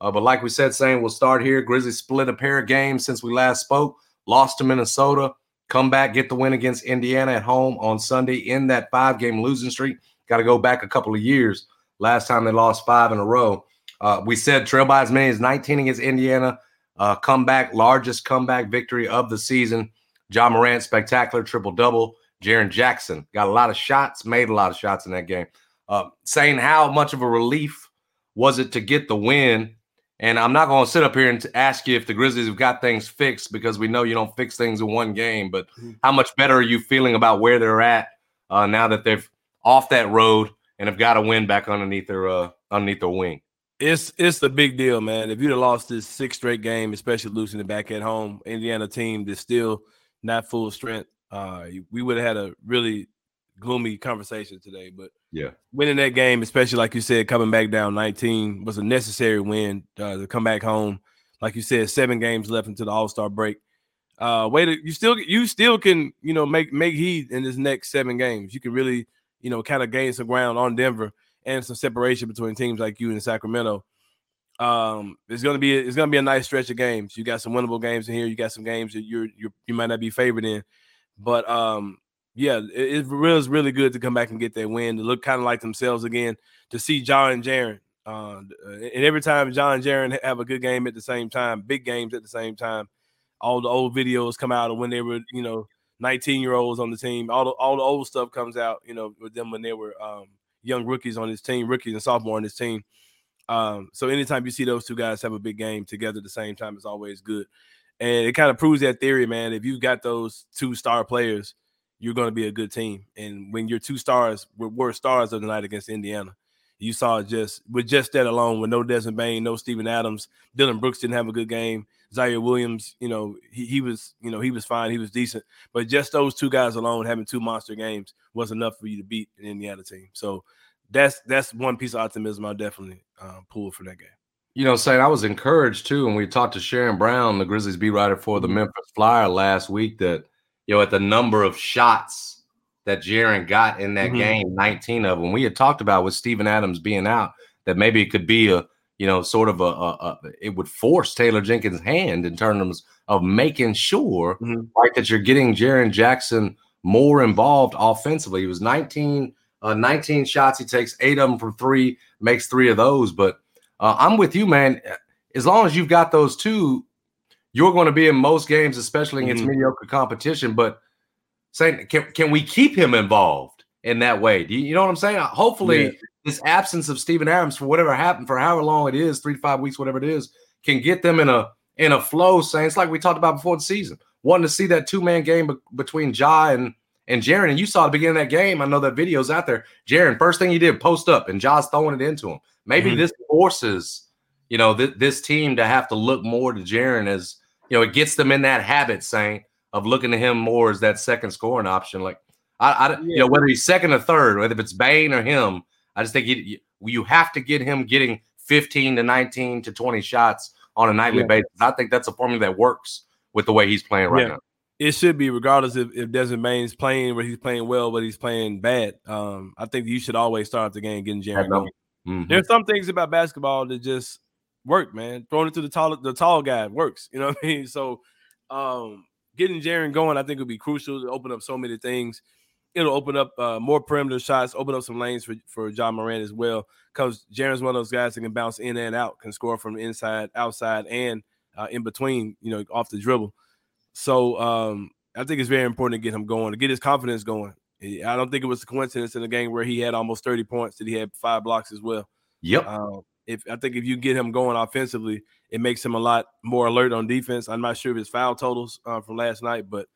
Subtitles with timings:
[0.00, 1.60] Uh, but like we said, saying we'll start here.
[1.60, 3.96] Grizzlies split a pair of games since we last spoke.
[4.26, 5.32] Lost to Minnesota.
[5.68, 9.42] Come back, get the win against Indiana at home on Sunday in that five game
[9.42, 9.98] losing streak.
[10.28, 11.66] Got to go back a couple of years.
[11.98, 13.64] Last time they lost five in a row.
[14.00, 16.58] Uh, we said trail by as many as 19 against Indiana.
[16.96, 19.90] Uh, comeback, largest comeback victory of the season.
[20.30, 22.16] Ja Morant, spectacular triple double.
[22.42, 25.46] Jaren Jackson got a lot of shots, made a lot of shots in that game.
[25.88, 27.88] Uh, saying how much of a relief
[28.34, 29.74] was it to get the win
[30.20, 32.56] and I'm not going to sit up here and ask you if the Grizzlies have
[32.56, 35.50] got things fixed because we know you don't fix things in one game.
[35.50, 35.92] But Mm-hmm.
[36.02, 38.08] how much better are you feeling about where they're at
[38.50, 39.28] uh, now that they've
[39.64, 43.40] off that road and have got a win back underneath their uh, underneath their wing?
[43.80, 45.30] It's it's a big deal, man.
[45.30, 48.88] If you'd have lost this six straight game, especially losing it back at home, Indiana
[48.88, 49.82] team that's still
[50.24, 53.08] not full strength, uh, we would have had a really
[53.60, 54.90] gloomy conversation today.
[54.90, 55.50] But Yeah.
[55.72, 59.84] winning that game, especially like you said, coming back down 19 was a necessary win
[59.98, 61.00] uh, to come back home.
[61.40, 63.58] Like you said, seven games left into the All Star break.
[64.18, 67.90] Uh, wait, you still you still can you know make make heat in this next
[67.90, 68.52] seven games.
[68.52, 69.06] You can really
[69.40, 71.12] you know kind of gain some ground on Denver
[71.44, 73.84] and some separation between teams like you and Sacramento.
[74.58, 77.16] Um, it's gonna be it's gonna be a nice stretch of games.
[77.16, 78.26] You got some winnable games in here.
[78.26, 80.64] You got some games that you're you you might not be favored in,
[81.16, 81.98] but um,
[82.38, 85.02] yeah, it, it really is really good to come back and get that win to
[85.02, 86.36] look kind of like themselves again.
[86.70, 90.62] To see Ja and Jaren, uh, and every time Ja and Jaren have a good
[90.62, 92.88] game at the same time, big games at the same time,
[93.40, 95.66] all the old videos come out of when they were you know
[95.98, 97.28] 19 year olds on the team.
[97.28, 100.00] All the all the old stuff comes out, you know, with them when they were
[100.00, 100.26] um,
[100.62, 102.84] young rookies on his team, rookies and sophomore on his team.
[103.48, 106.30] Um, so anytime you see those two guys have a big game together at the
[106.30, 107.46] same time, it's always good.
[107.98, 109.52] And it kind of proves that theory, man.
[109.52, 111.56] If you've got those two star players,
[111.98, 113.04] you're going to be a good team.
[113.16, 116.36] And when your two stars were, were stars of the night against Indiana,
[116.78, 120.78] you saw just with just that alone, with no Desmond Bane, no Steven Adams, Dillon
[120.78, 121.86] Brooks didn't have a good game.
[122.14, 125.44] Ziaire Williams, you know, he, he was, you know, he was fine, he was decent.
[125.72, 129.02] But just those two guys alone having two monster games was enough for you to
[129.02, 130.08] beat an Indiana team.
[130.12, 130.44] So
[130.90, 134.08] that's that's one piece of optimism I definitely uh, pull for that game.
[134.54, 137.76] You know, saying I was encouraged too, and we talked to Sharon Brown, the Grizzlies
[137.76, 140.24] beat writer for the Memphis Flyer last week, that
[140.68, 142.42] you know, at the number of shots
[142.84, 144.18] that Jaren got in that Mhm.
[144.18, 145.32] game, 19 of them.
[145.32, 147.32] We had talked about with Steven Adams being out,
[147.64, 148.64] that maybe it could be a,
[148.98, 152.84] you know, sort of a, a, a it would force Taylor Jenkins' hand in terms
[153.08, 154.68] of making sure, Mhm.
[154.76, 158.42] right, that you're getting Jaren Jackson more involved offensively.
[158.42, 160.58] He was 19, uh, 19 shots.
[160.58, 163.10] He takes eight of them from three, makes three of those.
[163.12, 163.38] But
[163.80, 164.80] uh, I'm with you, man.
[165.34, 166.84] As long as you've got those two,
[167.58, 169.48] you're going to be in most games, especially against Mhm.
[169.48, 170.54] mediocre competition.
[170.54, 170.80] But
[171.52, 174.44] saying, can, can we keep him involved in that way?
[174.44, 175.18] Do you, you know what I'm saying?
[175.18, 175.90] Hopefully, Yeah.
[176.24, 179.40] this absence of Steven Adams for whatever happened, for however long it is, three to
[179.40, 180.30] five weeks, whatever it is,
[180.64, 182.40] can get them in a in a flow.
[182.42, 185.22] Saying it's like we talked about before the season, wanting to see that two man
[185.22, 186.74] game be- between Ja and
[187.08, 187.48] and Jaren.
[187.50, 188.60] And you saw the beginning of that game.
[188.60, 189.64] I know that video's out there.
[189.88, 192.38] Jaren, first thing he did, post up, and Ja's throwing it into him.
[192.66, 192.98] Maybe Mhm.
[192.98, 194.02] this forces,
[194.50, 197.36] you know, th- this team to have to look more to Jaren as
[197.68, 200.80] you know, it gets them in that habit, saying of looking to him more as
[200.80, 202.02] that second scoring option.
[202.02, 202.18] Like
[202.60, 205.62] I, I you know, whether he's second or third, whether it's Bane or him,
[205.94, 210.00] I just think you, you, have to get him getting 15 to 19 to 20
[210.00, 211.26] shots on a nightly Yeah.
[211.26, 211.50] basis.
[211.60, 214.28] I think that's a formula that works with the way he's playing right Yeah.
[214.28, 214.38] now.
[214.78, 218.16] It should be regardless if, if Desmond Bane's playing where he's playing well, but he's
[218.16, 218.94] playing bad.
[219.06, 221.66] Um, I think you should always start the game getting Jaren.
[222.28, 224.20] There's some things about basketball that just
[224.68, 225.26] work, man.
[225.28, 227.08] Throwing it to the tall the tall guy works.
[227.12, 227.66] You know what I mean?
[227.66, 228.00] So
[228.50, 229.04] um
[229.38, 232.20] getting Jaren going, I think would be crucial to open up so many things.
[232.74, 236.22] It'll open up uh, more perimeter shots, open up some lanes for, for Ja Morant
[236.22, 236.66] as well.
[236.92, 239.78] Because Jaren's one of those guys that can bounce in and out, can score from
[239.78, 241.22] inside, outside, and
[241.56, 243.32] uh, in between, you know, off the dribble.
[243.94, 247.24] So um, I think it's very important to get him going, to get his confidence
[247.24, 247.54] going.
[247.82, 250.44] I don't think it was a coincidence in the game where he had almost 30
[250.44, 252.08] points that he had five blocks as well.
[252.42, 252.64] Yep.
[252.66, 256.26] Uh, If I think if you get him going offensively, it makes him a lot
[256.42, 257.48] more alert on defense.
[257.48, 259.86] I'm not sure of his foul totals uh, from last night, but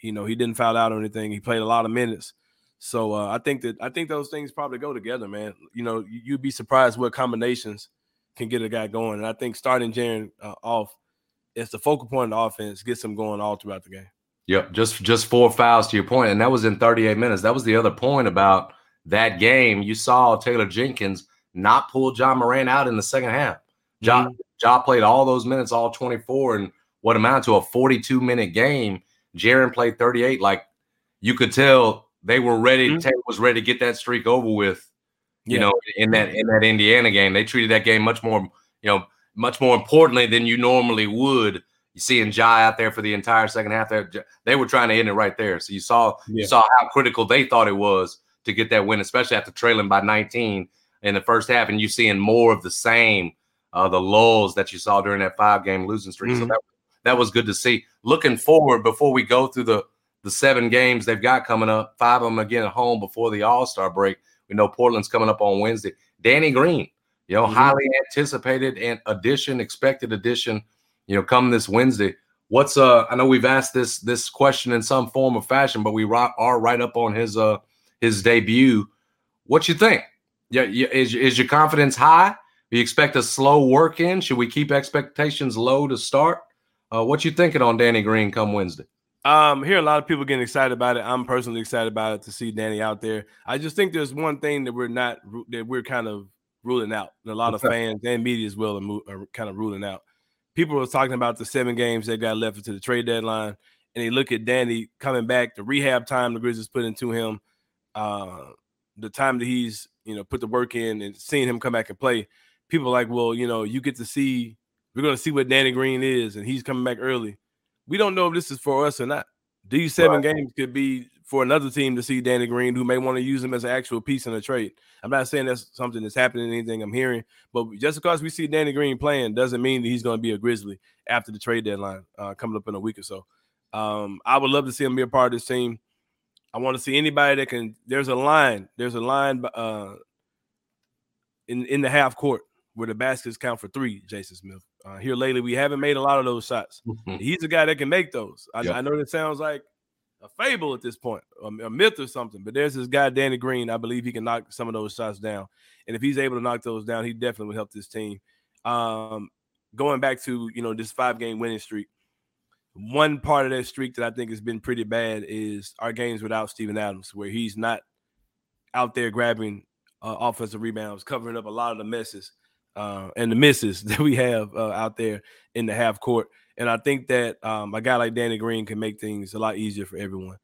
[0.00, 1.30] you know he didn't foul out or anything.
[1.30, 2.34] He played a lot of minutes,
[2.80, 5.54] so uh, I think that I think those things probably go together, man.
[5.72, 7.88] You know, you'd be surprised what combinations
[8.36, 10.92] can get a guy going, and I think starting Jaren uh, off
[11.56, 14.10] as the focal point of the offense gets him going all throughout the game.
[14.46, 17.42] Yep, just just four fouls to your point, and that was in 38 minutes.
[17.42, 18.72] That was the other point about
[19.06, 19.80] that game.
[19.82, 23.58] You saw Taylor Jenkins not pull Ja Morant out in the second half.
[24.00, 24.34] Ja, mm-hmm.
[24.62, 29.02] Ja played all those minutes, all 24, and what amounted to a 42 minute game.
[29.36, 30.40] Jaren played 38.
[30.40, 30.64] Like
[31.20, 32.90] you could tell they were ready.
[32.90, 32.98] Mm-hmm.
[32.98, 34.86] Taylor was ready to get that streak over with.
[35.46, 35.60] You yeah.
[35.60, 38.40] know, in that in that Indiana game, they treated that game much more,
[38.82, 41.62] you know, much more importantly than you normally would.
[41.94, 43.88] You seeing Ja out there for the entire second half.
[43.88, 44.10] There,
[44.44, 45.58] they were trying to end it right there.
[45.58, 46.42] So you saw yeah.
[46.42, 49.88] you saw how critical they thought it was to get that win, especially after trailing
[49.88, 50.68] by 19
[51.02, 53.32] in the first half, and you seeing more of the same,
[53.72, 56.32] uh, the lulls that you saw during that five game losing streak.
[56.32, 56.42] Mm-hmm.
[56.42, 56.60] So that
[57.04, 57.84] that was good to see.
[58.02, 59.84] Looking forward, before we go through the
[60.22, 63.42] the seven games they've got coming up, five of them again at home before the
[63.42, 64.18] All Star break.
[64.48, 65.92] We know Portland's coming up on Wednesday.
[66.20, 66.88] Danny Green,
[67.28, 67.54] you know, mm-hmm.
[67.54, 70.62] highly anticipated and addition, expected addition,
[71.06, 72.14] you know, come this Wednesday.
[72.48, 73.04] What's uh?
[73.08, 76.60] I know we've asked this this question in some form or fashion, but we are
[76.60, 77.58] right up on his uh
[78.00, 78.86] his debut.
[79.46, 80.02] What you think?
[80.50, 82.34] Yeah, is is your confidence high?
[82.70, 84.20] Do you expect a slow work in?
[84.20, 86.40] Should we keep expectations low to start?
[86.92, 88.84] Uh, what you thinking on Danny Green come Wednesday?
[89.24, 91.00] Um, hear a lot of people getting excited about it.
[91.00, 93.26] I'm personally excited about it to see Danny out there.
[93.46, 95.18] I just think there's one thing that we're not
[95.50, 96.26] that we're kind of
[96.62, 97.10] ruling out.
[97.24, 100.02] And A lot of fans and media as well are, are kind of ruling out.
[100.54, 103.56] People were talking about the seven games that got left into the trade deadline,
[103.94, 107.40] and they look at Danny coming back, the rehab time the Grizzlies put into him,
[107.94, 108.46] uh,
[109.00, 111.90] the time that he's you know put the work in, and seeing him come back
[111.90, 112.28] and play.
[112.68, 114.56] People are like, well, you know, you get to see.
[114.94, 117.38] We're going to see what Danny Green is, and he's coming back early.
[117.86, 119.26] We don't know if this is for us or not.
[119.68, 120.34] These seven right.
[120.34, 123.44] games could be for another team to see Danny Green, who may want to use
[123.44, 124.72] him as an actual piece in a trade.
[125.04, 127.22] I'm not saying that's something that's happening, anything I'm hearing,
[127.52, 130.32] but just because we see Danny Green playing doesn't mean that he's going to be
[130.32, 133.26] a Grizzly after the trade deadline uh, coming up in a week or so.
[133.72, 135.78] Um, I would love to see him be a part of this team.
[136.52, 137.76] I want to see anybody that can.
[137.86, 138.68] There's a line.
[138.76, 139.94] There's a line uh,
[141.48, 142.42] in in the half court
[142.74, 144.02] where the baskets count for three.
[144.06, 144.64] Jason Smith.
[144.84, 146.82] Uh, here lately, we haven't made a lot of those shots.
[146.86, 147.16] Mm-hmm.
[147.16, 148.48] He's a guy that can make those.
[148.54, 148.74] I, yep.
[148.76, 149.62] I know that sounds like
[150.22, 152.42] a fable at this point, a, a, myth or something.
[152.42, 153.70] But there's this guy, Danny Green.
[153.70, 155.46] I believe he can knock some of those shots down.
[155.86, 158.20] And if he's able to knock those down, he definitely would help this team.
[158.64, 159.28] Um,
[159.74, 161.88] going back to you know this five game winning streak,
[162.74, 166.22] one part of that streak that I think has been pretty bad is our games
[166.22, 167.80] without Steven Adams, where he's not
[168.74, 169.64] out there grabbing
[170.02, 172.32] uh, offensive rebounds, covering up a lot of the messes
[172.76, 175.22] uh, and the misses that we have uh, out there
[175.54, 176.28] in the half court.
[176.56, 179.56] And I think that um, a guy like Danny Green can make things a lot
[179.56, 180.36] easier for everyone,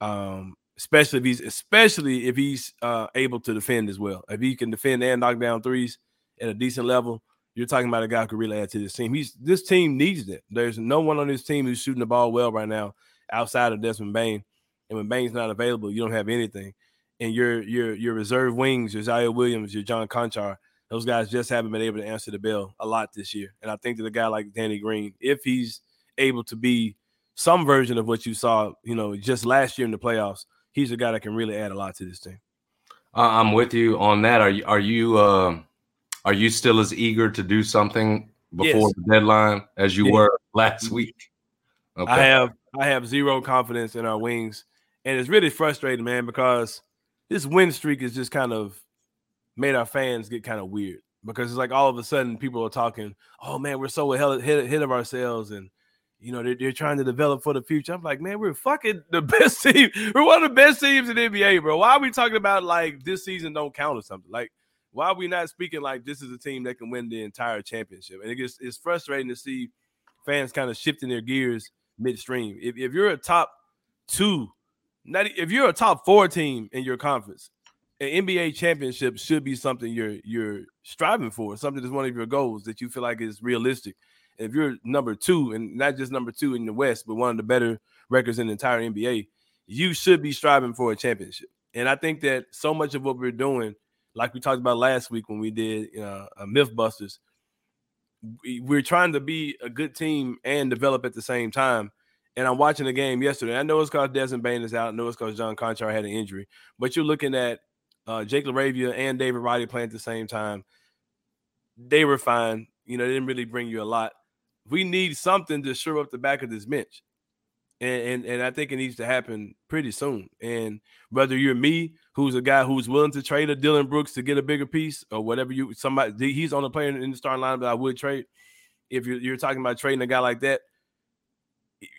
[0.00, 4.22] um, especially if he's especially if he's uh, able to defend as well.
[4.28, 5.98] If he can defend and knock down threes
[6.40, 7.22] at a decent level,
[7.56, 9.14] you're talking about a guy who could really add to this team.
[9.14, 10.44] He's this team needs it.
[10.50, 12.94] There's no one on this team who's shooting the ball well right now
[13.32, 14.44] outside of Desmond Bane.
[14.90, 16.74] And when Bane's not available, you don't have anything.
[17.18, 20.58] And your your your reserve wings, your Ziaire Williams, your John Konchar,
[20.90, 23.54] those guys just haven't been able to answer the bell a lot this year.
[23.62, 25.80] And I think that a guy like Danny Green, if he's
[26.18, 26.96] able to be
[27.36, 30.92] some version of what you saw, you know, just last year in the playoffs, he's
[30.92, 32.38] a guy that can really add a lot to this team.
[33.14, 34.42] I'm with you on that.
[34.42, 35.58] Are you are you uh,
[36.26, 38.92] are you still as eager to do something before yes.
[38.96, 41.30] the deadline as you were last week?
[41.96, 42.12] Okay.
[42.12, 44.64] I have I have zero confidence in our wings,
[45.04, 46.82] and it's really frustrating, man, because
[47.30, 48.78] this win streak is just kind of
[49.56, 52.62] made our fans get kind of weird because it's like all of a sudden people
[52.64, 55.70] are talking, oh man, we're so ahead, ahead of ourselves and
[56.18, 57.92] you know, they're, they're, trying to develop for the future.
[57.92, 59.90] I'm like, man, we're fucking the best team.
[60.14, 61.76] We're one of the best teams in the NBA, bro.
[61.76, 64.30] Why are we talking about like this season don't count or something?
[64.30, 64.50] Like,
[64.92, 67.62] why are we not speaking like this is a team that can win the entire
[67.62, 68.20] championship?
[68.22, 69.70] And it gets it's frustrating to see
[70.24, 72.58] fans kind of shifting their gears midstream.
[72.60, 73.50] If, if you're a top
[74.08, 74.48] two,
[75.04, 77.50] not if you're a top four team in your conference,
[78.00, 82.26] an NBA championship should be something you're you're striving for, something that's one of your
[82.26, 83.96] goals that you feel like is realistic.
[84.38, 87.36] if you're number two, and not just number two in the West, but one of
[87.36, 89.28] the better records in the entire NBA,
[89.66, 91.48] you should be striving for a championship.
[91.74, 93.74] And I think that so much of what we're doing,
[94.16, 97.18] like we talked about last week when we did uh, MythBusters,
[98.62, 101.92] we're trying to be a good team and develop at the same time.
[102.36, 103.56] And I'm watching the game yesterday.
[103.56, 104.88] I know it's because Desmond Bane is out.
[104.88, 106.48] I know it's because John Konchar had an injury.
[106.78, 107.60] But you're looking at
[108.06, 110.64] uh, Jake LaRavia and David Roddy playing at the same time.
[111.76, 112.68] they were fine.
[112.84, 114.12] You know, they didn't really bring you a lot.
[114.68, 117.02] We need something to shore up the back of this bench.
[117.80, 120.30] And, and, and I think it needs to happen pretty soon.
[120.40, 120.80] And
[121.10, 124.38] whether you're me, who's a guy who's willing to trade a Dillon Brooks to get
[124.38, 127.60] a bigger piece, or whatever you somebody he's on the player in the starting line
[127.60, 128.24] that I would trade.
[128.88, 130.62] If you're, you're talking about trading a guy like that,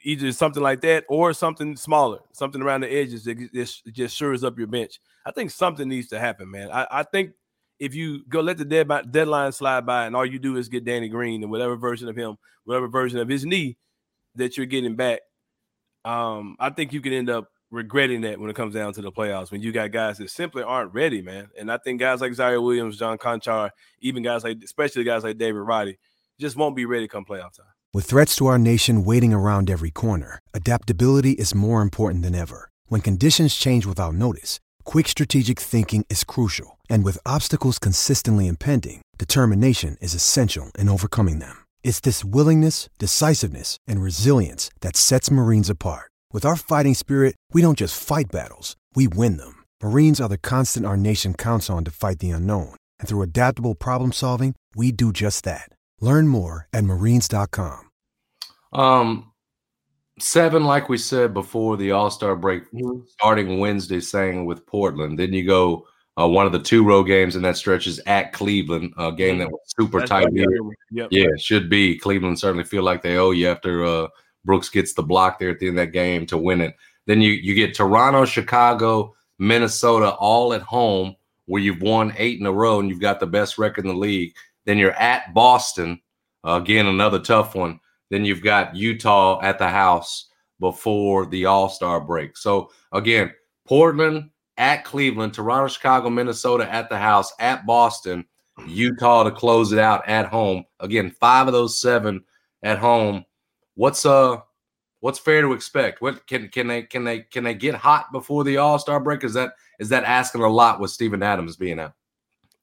[0.03, 4.43] either something like that or something smaller, something around the edges that just, just shores
[4.43, 4.99] up your bench.
[5.25, 6.71] I think something needs to happen, man.
[6.71, 7.33] I, I think
[7.79, 10.69] if you go let the dead by, deadline slide by and all you do is
[10.69, 13.77] get Danny Green and whatever version of him, whatever version of his knee
[14.33, 15.19] that you're getting back,
[16.07, 19.11] um, I think you can end up regretting that when it comes down to the
[19.11, 21.49] playoffs when you got guys that simply aren't ready, man.
[21.59, 25.37] And I think guys like Ziaire Williams, John Konchar, even guys like, especially guys like
[25.37, 25.97] David Roddy,
[26.39, 27.65] just won't be ready come playoff time.
[27.93, 32.69] With threats to our nation waiting around every corner, adaptability is more important than ever.
[32.85, 36.79] When conditions change without notice, quick strategic thinking is crucial.
[36.89, 41.66] And with obstacles consistently impending, determination is essential in overcoming them.
[41.83, 46.11] It's this willingness, decisiveness, and resilience that sets Marines apart.
[46.31, 49.63] With our fighting spirit, we don't just fight battles, we win them.
[49.81, 52.75] Marines are the constant our nation counts on to fight the unknown.
[52.99, 55.69] And through adaptable problem solving, we do just that.
[56.01, 57.89] Learn more at marines.com.
[58.73, 59.31] Um,
[60.19, 63.01] seven, like we said before the All Star break, Mm-hmm.
[63.07, 65.17] starting Wednesday, saying with Portland.
[65.17, 65.85] Then you go
[66.19, 69.37] uh, one of the two road games in that stretch is at Cleveland, a game
[69.37, 70.27] that was super That's tight.
[70.91, 71.09] Yep.
[71.11, 71.97] Yeah, it should be.
[71.97, 74.07] Cleveland certainly feel like they owe you after uh,
[74.43, 76.75] Brooks gets the block there at the end of that game to win it.
[77.05, 82.45] Then you you get Toronto, Chicago, Minnesota, all at home, where you've won eight in
[82.45, 84.33] a row and you've got the best record in the league.
[84.65, 86.01] Then you're at Boston,
[86.45, 87.79] uh, again another tough one.
[88.09, 92.37] Then you've got Utah at the house before the All Star break.
[92.37, 93.33] So again,
[93.65, 98.25] Portland at Cleveland, Toronto, Chicago, Minnesota at the house, at Boston,
[98.67, 100.65] Utah to close it out at home.
[100.79, 102.23] Again, five of those seven
[102.63, 103.25] at home.
[103.75, 104.37] What's uh
[104.99, 106.01] what's fair to expect?
[106.01, 109.23] What can can they can they can they get hot before the All Star break?
[109.23, 111.93] Is that is that asking a lot with Steven Adams being out?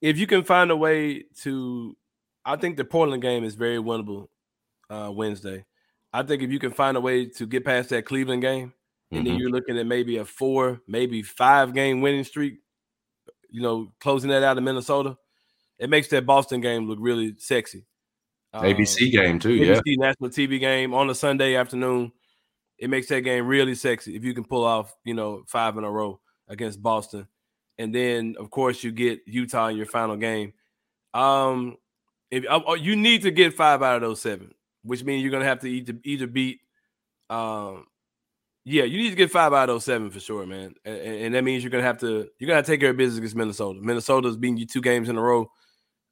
[0.05, 1.97] if you can find a way to,
[2.45, 4.29] I think the Portland game is very winnable
[4.91, 5.65] uh, Wednesday.
[6.13, 8.75] I think if you can find a way to get past that Cleveland game,
[9.17, 9.41] and then Mhm.
[9.41, 12.61] you're looking at maybe a four, maybe five game winning streak,
[13.51, 15.17] you know, closing that out in Minnesota,
[15.79, 17.87] it makes that Boston game look really sexy.
[18.55, 19.75] ABC Um, game too, yeah.
[19.75, 22.13] ABC national TV game on a Sunday afternoon.
[22.79, 25.85] It makes that game really sexy if you can pull off, you know, five in
[25.85, 27.27] a row against Boston.
[27.79, 30.53] And then, of course, you get Utah in your final game.
[31.13, 31.77] Um,
[32.31, 35.33] if uh, uh, you need to get five out of those seven, which means you're
[35.33, 36.61] gonna have to either either beat,
[37.31, 37.87] um,
[38.65, 40.75] yeah, you need to get five out of those seven for sure, man.
[40.85, 43.19] And, and that means you're gonna have to you're gonna to take care of business
[43.19, 43.79] against Minnesota.
[43.83, 45.51] Minnesota's beating you two games in a row.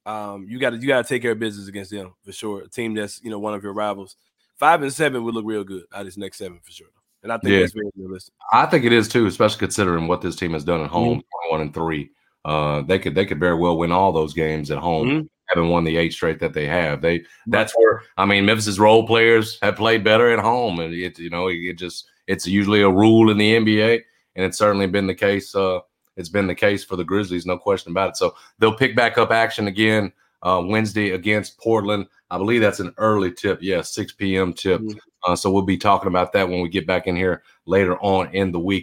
[0.04, 2.62] Um, you got to you got to take care of business against them for sure.
[2.62, 4.16] A team that's you know one of your rivals.
[4.56, 6.88] Five and seven would look real good out of this next seven for sure.
[7.22, 7.60] And I think Yeah.
[7.60, 8.34] that's very realistic.
[8.52, 11.48] I think it is too, especially considering what this team has done at home, Mm-hmm.
[11.50, 12.10] 21 and three.
[12.44, 15.28] Uh, they could they could very well win all those games at home, Mhm.
[15.46, 17.00] having won the eight straight that they have.
[17.00, 21.18] They that's where I mean Memphis's role players have played better at home, and it
[21.20, 24.00] you know it just it's usually a rule in the NBA,
[24.36, 25.54] and it's certainly been the case.
[25.54, 25.80] Uh,
[26.16, 28.16] it's been the case for the Grizzlies, no question about it.
[28.16, 30.12] So they'll pick back up action again
[30.42, 32.06] uh, Wednesday against Portland.
[32.30, 33.58] I believe that's an early tip.
[33.62, 34.52] Yeah, 6 p.m.
[34.52, 34.80] tip.
[34.80, 34.98] Mhm.
[35.24, 38.34] Uh, so we'll be talking about that when we get back in here later on
[38.34, 38.80] in the week.